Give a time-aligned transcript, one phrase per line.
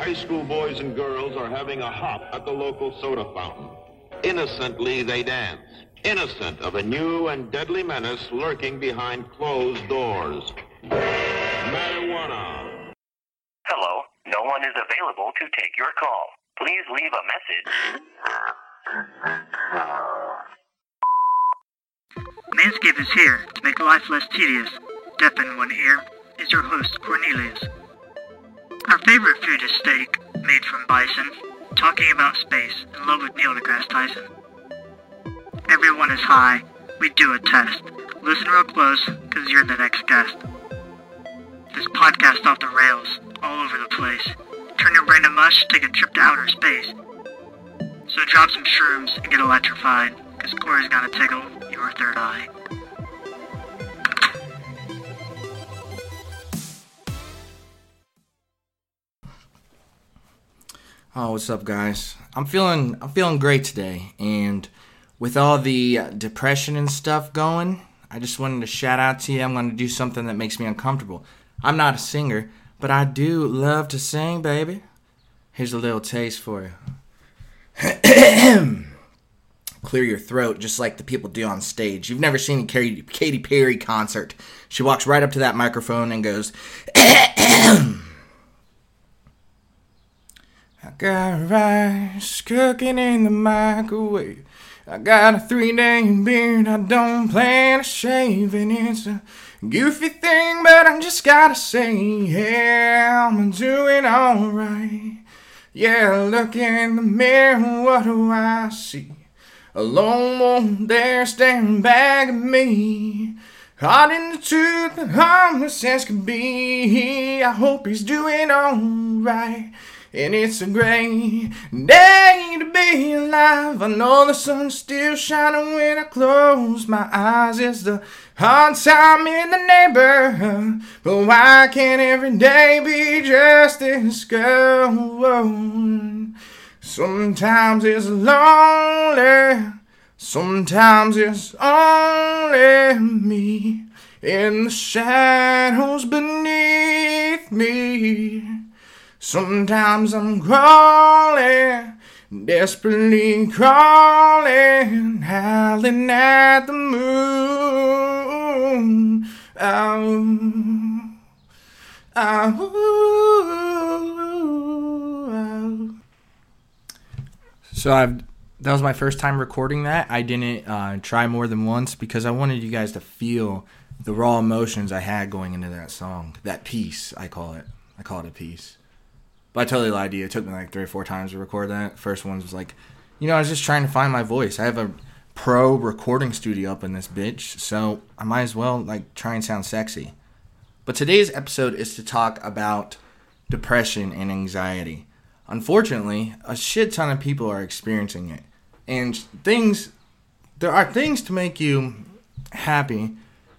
[0.00, 3.68] high school boys and girls are having a hop at the local soda fountain.
[4.22, 5.60] Innocently they dance,
[6.04, 10.54] innocent of a new and deadly menace lurking behind closed doors.
[10.84, 12.94] Marijuana.
[13.66, 16.28] Hello, no one is available to take your call.
[16.56, 17.68] Please leave a message.
[22.54, 24.70] Manscaped is here to make life less tedious.
[25.18, 26.02] Deaf in one ear
[26.38, 27.62] is your host, Cornelius.
[28.88, 31.30] Our favorite food is steak, made from bison,
[31.76, 34.24] talking about space, in love with Neil deGrasse Tyson.
[35.68, 36.62] Everyone is high.
[36.98, 37.82] We do a test.
[38.22, 40.34] Listen real close, because you're the next guest.
[41.74, 44.26] This podcast off the rails, all over the place.
[44.78, 46.92] Turn your brain to mush, take a trip to outer space.
[48.08, 52.48] So drop some shrooms and get electrified, because Corey's gonna tickle your third eye.
[61.16, 62.14] Oh, what's up, guys?
[62.34, 64.68] I'm feeling I'm feeling great today, and
[65.18, 69.32] with all the uh, depression and stuff going, I just wanted to shout out to
[69.32, 69.42] you.
[69.42, 71.24] I'm going to do something that makes me uncomfortable.
[71.64, 74.84] I'm not a singer, but I do love to sing, baby.
[75.50, 76.70] Here's a little taste for you.
[79.82, 82.08] Clear your throat just like the people do on stage.
[82.08, 84.36] You've never seen a Katy Katy Perry concert.
[84.68, 86.52] She walks right up to that microphone and goes.
[90.82, 94.44] I got rice cooking in the microwave.
[94.86, 99.22] I got a three day beard I don't plan to shave, and it's a
[99.66, 105.24] goofy thing, but I just gotta say, yeah, I'm doing alright.
[105.72, 109.14] Yeah, look in the mirror, what do I see?
[109.74, 113.36] A lone wolf there staring back at me.
[113.78, 117.42] Hot in the tooth and harmless as can be.
[117.42, 119.72] I hope he's doing alright.
[120.12, 123.80] And it's a great day to be alive.
[123.80, 127.60] I know the sun's still shining when I close my eyes.
[127.60, 128.02] It's the
[128.34, 130.82] hard time in the neighborhood.
[131.04, 136.34] But why can't every day be just as good?
[136.80, 139.72] Sometimes it's lonely.
[140.16, 143.84] Sometimes it's only me
[144.22, 148.69] in the shadows beneath me.
[149.22, 151.92] Sometimes I'm crawling,
[152.46, 158.00] desperately crawling, howling at the moon.
[159.60, 160.56] Oh,
[162.16, 162.72] oh,
[165.28, 165.94] oh.
[167.72, 168.22] So I've
[168.62, 170.10] that was my first time recording that.
[170.10, 173.66] I didn't uh, try more than once because I wanted you guys to feel
[174.02, 177.12] the raw emotions I had going into that song, that piece.
[177.18, 177.66] I call it.
[177.98, 178.78] I call it a piece.
[179.52, 180.26] But I totally lied to you.
[180.26, 181.98] It took me like three or four times to record that.
[181.98, 182.74] First one was like,
[183.18, 184.58] you know, I was just trying to find my voice.
[184.58, 184.92] I have a
[185.34, 189.44] pro recording studio up in this bitch, so I might as well like try and
[189.44, 190.12] sound sexy.
[190.84, 192.96] But today's episode is to talk about
[193.48, 195.06] depression and anxiety.
[195.48, 198.42] Unfortunately, a shit ton of people are experiencing it.
[198.86, 199.90] And things
[200.58, 201.94] there are things to make you
[202.52, 203.16] happy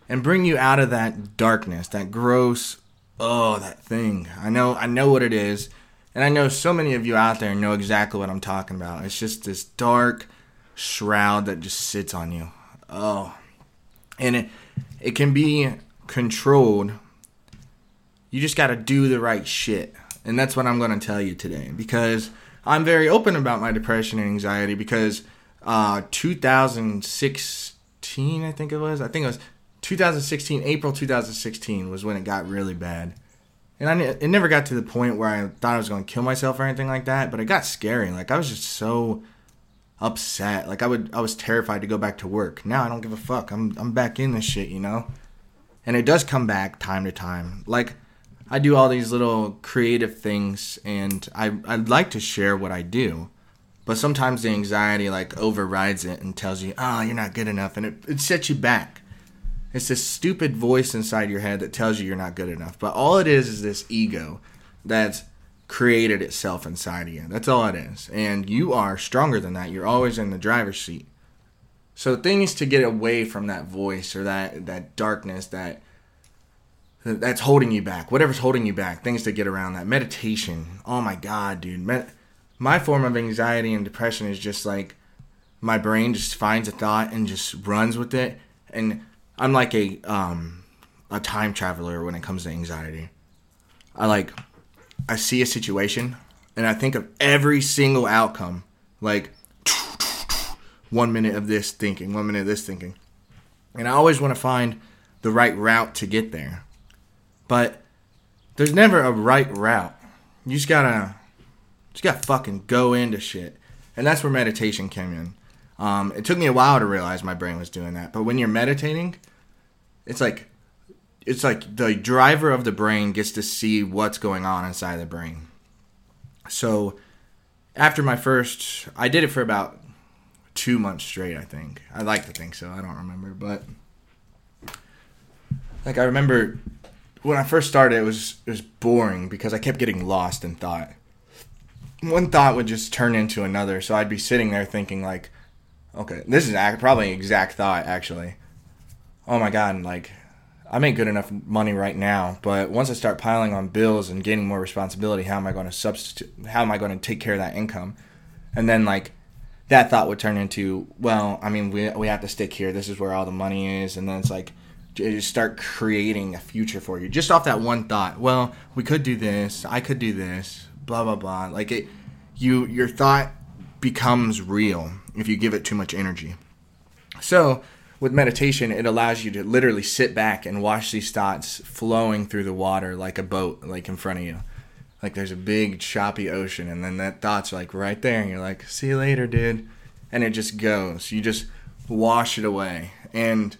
[0.08, 2.78] and bring you out of that darkness, that gross
[3.20, 4.28] oh, that thing.
[4.40, 5.70] I know I know what it is.
[6.14, 9.06] And I know so many of you out there know exactly what I'm talking about.
[9.06, 10.28] It's just this dark
[10.76, 12.50] shroud that just sits on you.
[12.90, 13.36] Oh.
[14.20, 14.50] And it
[15.00, 15.70] it can be
[16.08, 16.92] controlled.
[18.30, 19.96] You just got to do the right shit.
[20.24, 22.30] And that's what I'm going to tell you today because
[22.66, 25.24] I'm very open about my depression and anxiety because
[25.64, 29.02] uh 2016 I think it was.
[29.02, 29.40] I think it was
[29.82, 33.14] 2016 April 2016 was when it got really bad
[33.82, 36.14] and I it never got to the point where I thought I was going to
[36.14, 38.12] kill myself or anything like that, but it got scary.
[38.12, 39.24] Like I was just so
[40.00, 40.68] upset.
[40.68, 42.64] Like I would I was terrified to go back to work.
[42.64, 43.50] Now I don't give a fuck.
[43.50, 45.08] I'm I'm back in this shit, you know?
[45.84, 47.64] And it does come back time to time.
[47.66, 47.96] Like
[48.52, 52.84] I do all these little creative things and I I'd like to share what I
[52.84, 53.32] do.
[53.86, 57.78] But sometimes the anxiety like overrides it and tells you, "Oh, you're not good enough."
[57.78, 59.01] And it it sets you back.
[59.74, 62.78] It's this stupid voice inside your head that tells you you're not good enough.
[62.78, 64.42] But all it is is this ego
[64.84, 65.24] that's
[65.68, 67.26] created itself inside of you.
[67.30, 68.10] That's all it is.
[68.12, 69.72] And you are stronger than that.
[69.72, 71.08] You're always in the driver's seat.
[71.96, 75.82] So things to get away from that voice or that that darkness that
[77.04, 78.12] that's holding you back.
[78.12, 79.88] Whatever's holding you back, things to get around that.
[79.88, 80.80] Meditation.
[80.86, 81.86] Oh my god, dude.
[81.86, 82.12] Med-
[82.60, 84.96] my form of anxiety and depression is just like
[85.62, 88.40] my brain just finds a thought and just runs with it
[88.72, 89.06] and
[89.38, 90.64] I'm like a um
[91.10, 93.10] a time traveler when it comes to anxiety.
[93.96, 94.32] I like
[95.10, 96.16] I see a situation
[96.56, 98.64] and I think of every single outcome.
[99.00, 99.32] Like
[100.90, 102.96] one minute of this thinking, one minute of this thinking.
[103.74, 104.80] And I always want to find
[105.22, 106.64] the right route to get there.
[107.48, 107.82] But
[108.56, 109.96] there's never a right route.
[110.46, 111.16] You just gotta
[111.94, 113.58] just gotta fucking go into shit.
[113.96, 115.34] And that's where meditation came in.
[115.82, 118.14] Um, it took me a while to realize my brain was doing that.
[118.14, 119.16] But when you're meditating,
[120.06, 120.48] it's like
[121.26, 125.08] it's like the driver of the brain gets to see what's going on inside the
[125.08, 125.48] brain.
[126.48, 127.00] So
[127.76, 129.80] after my first I did it for about
[130.54, 131.82] two months straight, I think.
[131.92, 133.64] I like to think so, I don't remember, but
[135.84, 136.60] like I remember
[137.24, 140.54] when I first started it was it was boring because I kept getting lost in
[140.54, 140.92] thought.
[142.04, 145.32] One thought would just turn into another, so I'd be sitting there thinking like,
[145.96, 148.36] okay, this is probably an exact thought actually.
[149.28, 150.12] Oh my god, like
[150.72, 154.24] I make good enough money right now, but once I start piling on bills and
[154.24, 156.34] gaining more responsibility, how am I going to substitute?
[156.48, 157.96] How am I going to take care of that income?
[158.56, 159.12] And then like
[159.68, 162.72] that thought would turn into, well, I mean, we we have to stick here.
[162.72, 164.54] This is where all the money is, and then it's like
[164.94, 168.20] just start creating a future for you just off that one thought.
[168.20, 169.66] Well, we could do this.
[169.66, 170.68] I could do this.
[170.86, 171.48] Blah blah blah.
[171.48, 171.88] Like it,
[172.38, 173.32] you your thought
[173.82, 176.36] becomes real if you give it too much energy.
[177.20, 177.64] So
[178.00, 182.46] with meditation, it allows you to literally sit back and watch these thoughts flowing through
[182.46, 184.40] the water like a boat, like in front of you.
[185.04, 188.30] Like there's a big choppy ocean, and then that thought's are like right there, and
[188.30, 189.68] you're like, "See you later, dude,"
[190.12, 191.12] and it just goes.
[191.12, 191.46] You just
[191.88, 193.58] wash it away, and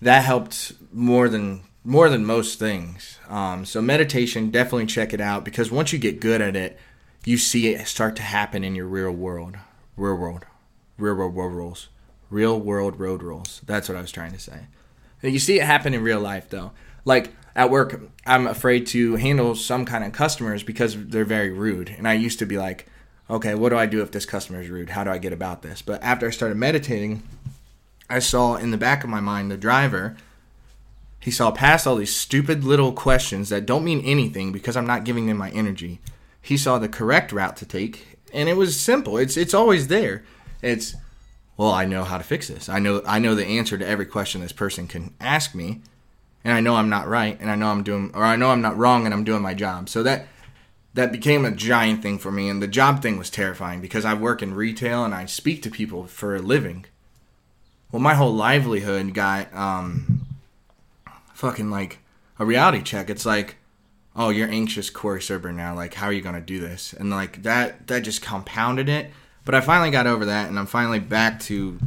[0.00, 3.18] that helped more than more than most things.
[3.28, 6.78] Um, so meditation, definitely check it out because once you get good at it,
[7.24, 9.56] you see it start to happen in your real world,
[9.96, 10.44] real world,
[10.98, 11.88] real world world rules
[12.30, 13.60] real world road rules.
[13.66, 14.66] That's what I was trying to say.
[15.22, 16.72] You see it happen in real life though.
[17.04, 21.94] Like at work, I'm afraid to handle some kind of customers because they're very rude.
[21.96, 22.86] And I used to be like,
[23.30, 24.90] okay, what do I do if this customer is rude?
[24.90, 25.82] How do I get about this?
[25.82, 27.22] But after I started meditating,
[28.10, 30.16] I saw in the back of my mind the driver.
[31.18, 35.04] He saw past all these stupid little questions that don't mean anything because I'm not
[35.04, 36.00] giving them my energy.
[36.40, 39.18] He saw the correct route to take, and it was simple.
[39.18, 40.24] It's it's always there.
[40.62, 40.94] It's
[41.56, 42.68] well, I know how to fix this.
[42.68, 45.80] I know I know the answer to every question this person can ask me,
[46.44, 48.62] and I know I'm not right, and I know I'm doing, or I know I'm
[48.62, 49.88] not wrong, and I'm doing my job.
[49.88, 50.28] So that
[50.94, 54.14] that became a giant thing for me, and the job thing was terrifying because I
[54.14, 56.86] work in retail and I speak to people for a living.
[57.92, 60.26] Well, my whole livelihood got um,
[61.34, 61.98] fucking like
[62.38, 63.10] a reality check.
[63.10, 63.56] It's like,
[64.16, 65.74] oh, you're anxious Corey Serber now.
[65.74, 66.92] Like, how are you gonna do this?
[66.92, 69.10] And like that that just compounded it
[69.46, 71.78] but I finally got over that, and I'm finally back to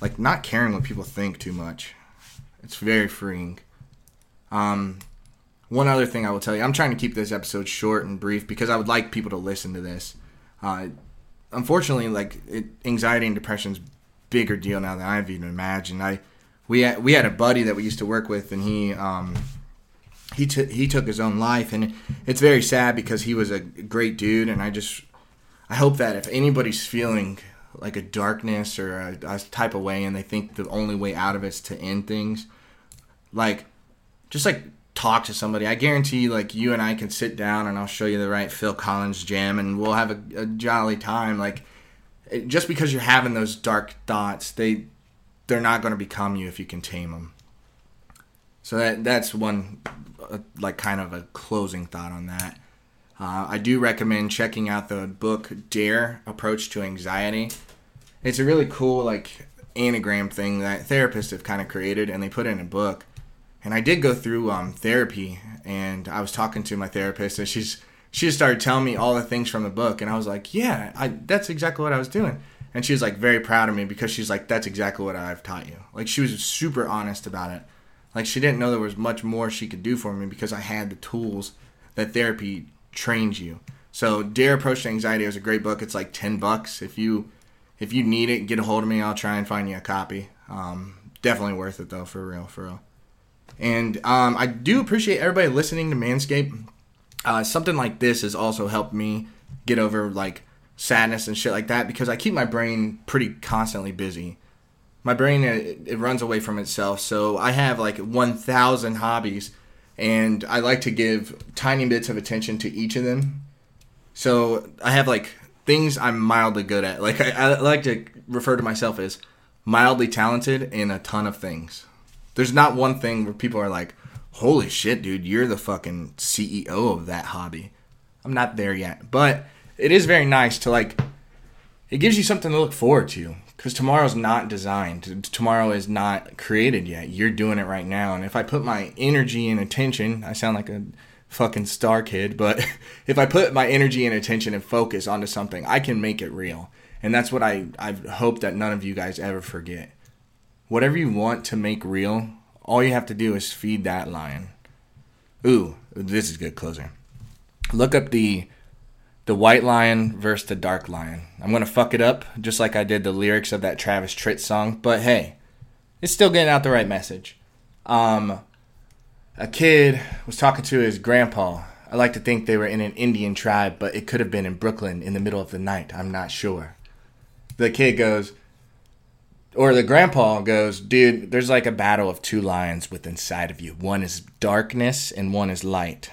[0.00, 1.94] like not caring what people think too much.
[2.62, 3.60] It's very freeing.
[4.50, 4.98] Um,
[5.68, 8.18] one other thing I will tell you, I'm trying to keep this episode short and
[8.18, 10.16] brief because I would like people to listen to this.
[10.60, 10.88] Uh,
[11.52, 13.78] unfortunately, like it, anxiety and depression's
[14.28, 16.02] bigger deal now than I've even imagined.
[16.02, 16.18] I
[16.66, 19.36] we had, we had a buddy that we used to work with, and he um,
[20.38, 21.94] he took he took his own life, and
[22.26, 25.02] it's very sad because he was a great dude, and I just
[25.68, 27.38] I hope that if anybody's feeling
[27.74, 31.14] like a darkness or a, a, type of way and they think the only way
[31.14, 32.46] out of it is to end things,
[33.32, 33.66] like
[34.30, 34.62] just like
[34.94, 35.66] talk to somebody.
[35.66, 38.50] I guarantee like you and I can sit down and I'll show you the right
[38.50, 41.38] Phil Collins jam and we'll have a, a jolly time.
[41.38, 41.62] Like
[42.46, 44.86] just because you're having those dark thoughts, they
[45.46, 47.34] they're not going to become you if you can tame them.
[48.68, 49.80] So that that's one
[50.30, 52.60] uh, like kind of a closing thought on that.
[53.18, 57.50] Uh, I do recommend checking out the book Dare Approach to Anxiety.
[58.22, 62.28] It's a really cool like anagram thing that therapists have kind of created and they
[62.28, 63.06] put in a book.
[63.64, 67.48] And I did go through um, therapy and I was talking to my therapist and
[67.48, 70.26] she's she just started telling me all the things from the book and I was
[70.26, 72.42] like, yeah, I, that's exactly what I was doing.
[72.74, 75.42] And she was like very proud of me because she's like, that's exactly what I've
[75.42, 75.84] taught you.
[75.94, 77.62] Like she was super honest about it.
[78.14, 80.60] Like she didn't know there was much more she could do for me because I
[80.60, 81.52] had the tools
[81.94, 83.60] that therapy trains you.
[83.92, 85.82] So Dare Approach to Anxiety is a great book.
[85.82, 86.82] It's like ten bucks.
[86.82, 87.30] If you
[87.78, 89.00] if you need it, get a hold of me.
[89.02, 90.28] I'll try and find you a copy.
[90.48, 92.80] Um, definitely worth it though, for real, for real.
[93.58, 96.68] And um, I do appreciate everybody listening to Manscaped.
[97.24, 99.28] Uh, something like this has also helped me
[99.66, 100.42] get over like
[100.76, 104.38] sadness and shit like that because I keep my brain pretty constantly busy.
[105.08, 109.52] My brain it, it runs away from itself, so I have like 1,000 hobbies
[109.96, 113.40] and I like to give tiny bits of attention to each of them.
[114.12, 115.30] So I have like
[115.64, 117.00] things I'm mildly good at.
[117.00, 119.18] Like I, I like to refer to myself as
[119.64, 121.86] mildly talented in a ton of things.
[122.34, 123.94] There's not one thing where people are like,
[124.32, 127.72] "Holy shit, dude, you're the fucking CEO of that hobby."
[128.26, 129.46] I'm not there yet, but
[129.78, 131.00] it is very nice to like.
[131.88, 135.24] It gives you something to look forward to because tomorrow's not designed.
[135.24, 137.08] Tomorrow is not created yet.
[137.08, 140.54] You're doing it right now, and if I put my energy and attention, I sound
[140.54, 140.84] like a
[141.28, 142.64] fucking star kid, but
[143.08, 146.30] if I put my energy and attention and focus onto something, I can make it
[146.30, 146.70] real.
[147.02, 149.90] And that's what I I hope that none of you guys ever forget.
[150.68, 152.30] Whatever you want to make real,
[152.62, 154.50] all you have to do is feed that lion.
[155.44, 156.92] Ooh, this is good closer.
[157.72, 158.48] Look up the
[159.28, 161.20] the white lion versus the dark lion.
[161.42, 164.40] I'm gonna fuck it up just like I did the lyrics of that Travis Tritt
[164.40, 165.36] song, but hey,
[166.00, 167.38] it's still getting out the right message.
[167.84, 168.40] Um,
[169.36, 171.62] a kid was talking to his grandpa.
[171.92, 174.46] I like to think they were in an Indian tribe, but it could have been
[174.46, 175.92] in Brooklyn in the middle of the night.
[175.94, 176.76] I'm not sure.
[177.58, 178.32] The kid goes,
[179.54, 183.60] or the grandpa goes, dude, there's like a battle of two lions within inside of
[183.60, 183.72] you.
[183.74, 186.10] One is darkness and one is light.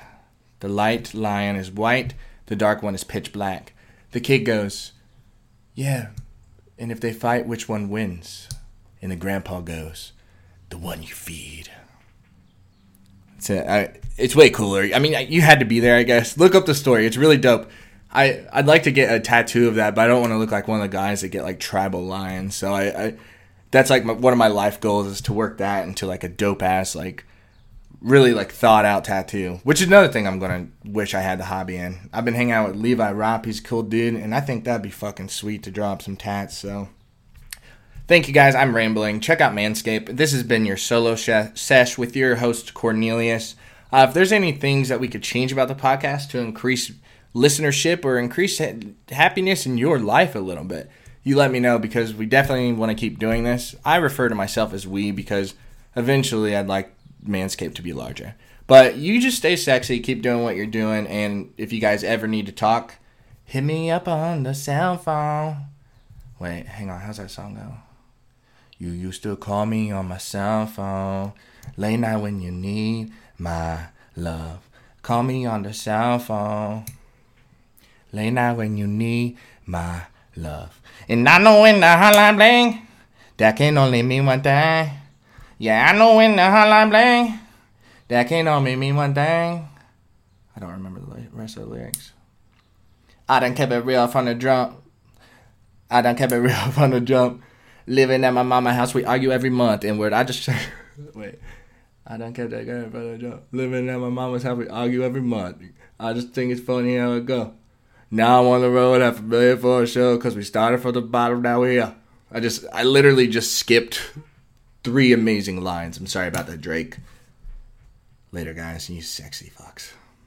[0.60, 2.13] The light lion is white,
[2.48, 3.74] the dark one is pitch black.
[4.12, 4.94] The kid goes,
[5.74, 6.10] yeah,
[6.78, 8.50] and if they fight, which one wins?
[9.02, 10.14] And the grandpa goes,
[10.70, 11.70] the one you feed.
[13.38, 14.90] It's, a, I, it's way cooler.
[14.94, 16.38] I mean, you had to be there, I guess.
[16.38, 17.06] Look up the story.
[17.06, 17.70] It's really dope.
[18.12, 20.52] I, I'd like to get a tattoo of that, but I don't want to look
[20.52, 22.56] like one of the guys that get like tribal lions.
[22.56, 23.16] So I, I
[23.72, 26.30] that's like my, one of my life goals is to work that into like a
[26.30, 27.25] dope ass like
[28.02, 29.60] really like thought out tattoo.
[29.64, 32.10] Which is another thing I'm gonna wish I had the hobby in.
[32.14, 33.46] I've been hanging out with Levi Ropp.
[33.46, 36.58] He's a cool dude, and I think that'd be fucking sweet to drop some tats.
[36.58, 36.90] So
[38.08, 38.54] Thank you guys.
[38.54, 39.20] I'm rambling.
[39.20, 40.16] Check out Manscaped.
[40.16, 43.56] This has been your solo sesh with your host, Cornelius.
[43.92, 46.92] Uh, if there's any things that we could change about the podcast to increase
[47.34, 48.74] listenership or increase ha-
[49.10, 50.88] happiness in your life a little bit,
[51.24, 53.75] you let me know because we definitely want to keep doing this.
[53.84, 55.56] I refer to myself as we because
[55.96, 56.95] eventually I'd like
[57.25, 58.36] Manscaped to be larger.
[58.67, 62.27] But you just stay sexy, keep doing what you're doing, and if you guys ever
[62.27, 62.96] need to talk,
[63.44, 65.67] hit me up on the cell phone.
[66.39, 67.75] Wait, hang on, how's that song go?
[68.77, 71.34] You used to call me on my cell phone
[71.77, 74.67] late night when you need my love.
[75.01, 76.86] Call me on the cell phone
[78.12, 80.01] late night when you need my
[80.36, 80.82] love.
[81.08, 82.88] And I know when the hotline bling,
[83.38, 84.89] that can only mean one thing.
[85.57, 87.39] Yeah, I know when the hotline bling,
[88.07, 89.67] that can only mean one thing.
[90.55, 92.12] I don't remember the rest of the lyrics.
[93.27, 94.81] I done kept it real from the jump.
[95.89, 97.41] I done kept it real from the jump
[97.88, 98.93] living at my mama house.
[98.93, 99.83] We argue every month.
[99.83, 100.47] And word, I just
[101.13, 101.39] wait.
[102.07, 103.17] I don't kept that going, brother.
[103.17, 103.43] jump.
[103.51, 105.57] Living at my mama's house, we argue every month.
[106.00, 107.53] I just think it's funny how it go.
[108.12, 111.01] Now I'm on the road a familiar for a show because we started from the
[111.01, 111.41] bottom.
[111.41, 111.95] Now we're here.
[112.31, 114.00] I just, I literally just skipped
[114.86, 115.98] three amazing lines.
[115.98, 116.98] I'm sorry about that, Drake.
[118.32, 118.88] Later, guys.
[118.88, 119.94] You sexy fucks.